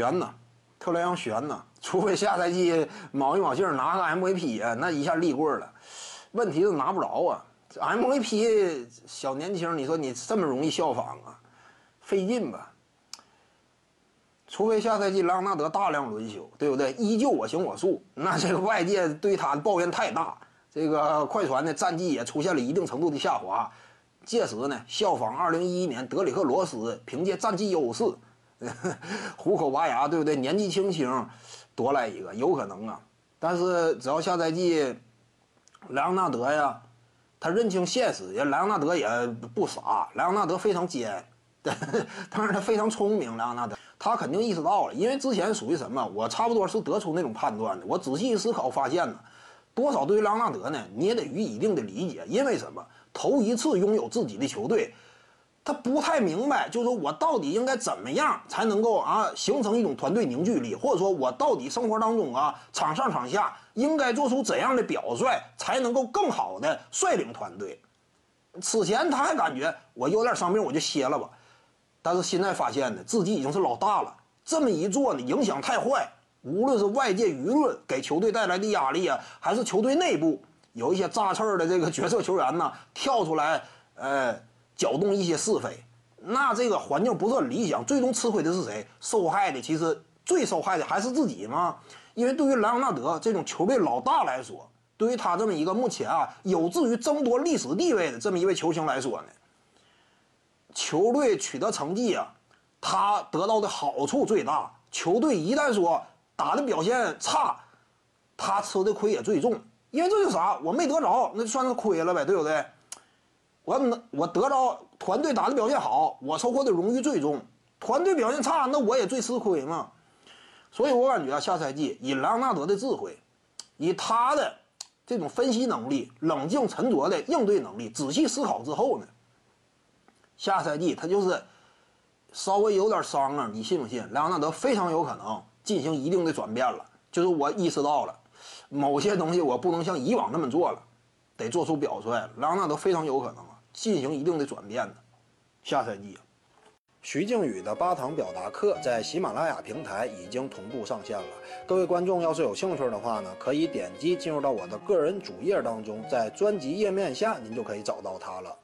[0.00, 0.32] 悬呐，
[0.78, 5.70] 特雷杨悬呐，除非下赛季卯一卯劲拿个 MVP 啊，那一下立棍了。
[6.32, 11.38] 问题是拿不着啊，MVP 小年轻，你说你这么容易效仿啊，
[12.00, 12.72] 费劲吧？
[14.48, 16.92] 除非下赛季莱昂纳德大量轮休，对不对？
[16.94, 20.34] 依旧我行我素，那这个外界对他的抱怨太大，
[20.72, 23.70] 这个快船的战绩也出现了一定程度的下滑。
[24.24, 28.04] 届时呢，效仿2011年德里克罗斯，凭借战绩优势，
[29.36, 30.36] 虎口拔牙，对不对？
[30.36, 31.26] 年纪轻轻
[31.74, 33.00] 夺来一个，有可能啊。
[33.38, 34.94] 但是只要下赛季
[35.88, 36.80] 莱昂纳德呀，
[37.40, 39.08] 他认清现实，也莱昂纳德也
[39.54, 41.24] 不傻，莱昂纳德非常尖，
[41.62, 43.76] 当然他非常聪明，莱昂纳德。
[43.98, 47.84] 他肯定意识到了，因为之前属于什么，我差不多是得出那种判断的。
[47.86, 49.18] 我仔细思考发现呢，
[49.74, 52.24] 多少对于莱昂纳德呢，你也得予以一定的理解。
[52.26, 52.84] 因为什么？
[53.12, 54.94] 头一次拥有自己的球队，
[55.62, 67.80] 他不太明白，就是说我到底应该怎么样才能够啊形成一种团队凝聚力，或者说我到底生活当中啊场上场下应该做出怎样的表率，才能够更好的率领团队。
[68.60, 71.28] 此前他还感觉我有点伤病，我就歇了吧。
[72.02, 76.10] 但是现在发现呢，自己已经是老大了，这么一做呢，影响太坏。
[76.42, 83.62] 无论是外界舆论给球队带来的压力啊，还是球队内部有一些扎刺儿的这个角色球员呢，跳出来，
[83.94, 84.34] 呃，
[84.80, 85.84] 搅动一些是非，
[86.16, 87.84] 那这个环境不是很理想。
[87.84, 88.88] 最终吃亏的是谁？
[88.98, 91.76] 受害的其实最受害的还是自己嘛。
[92.14, 99.28] 因为对于莱昂纳德这种球队老大来说，对于他这么一个目前啊有志于争夺历史地位的这么一位球星来说呢。
[100.74, 102.32] 球队取得成绩啊，
[102.80, 104.72] 他得到的好处最大。
[104.90, 106.02] 球队一旦说
[106.34, 107.54] 打的表现差，
[108.34, 109.60] 他吃的亏也最重。
[109.90, 112.64] 因为这就啥，我没得着，那就算是亏了呗，对不对？
[113.70, 117.40] 我能我得着团队打的表现好，我收获的荣誉最重。
[117.78, 119.92] 团队表现差，那我也最吃亏嘛。
[120.72, 123.16] 所以我感觉啊，下赛季以莱昂纳德的智慧，
[123.76, 124.52] 以他的
[125.06, 129.06] 这种分析能力、冷静沉着的应对能力、仔细思考之后呢。
[130.36, 131.40] 下赛季他就是
[132.32, 134.04] 稍微有点伤啊，你信不信？
[134.10, 136.84] 莱昂纳德非常有可能进行一定的转变了。
[137.12, 138.18] 就是我意识到了
[138.68, 140.82] 某些东西，我不能像以往那么做了，
[141.36, 142.10] 得做出表率。
[142.38, 144.94] 莱昂纳德非常有可能啊进行一定的转变的。
[145.62, 146.16] 下赛季，
[147.02, 151.28] 徐静宇的八堂表达课在喜马拉雅平台已经同步上线了。
[151.66, 158.56] 各位观众要是有兴趣的话呢，可以点击进入到我的个人主页当中，在专辑页面下您就可以找到它了。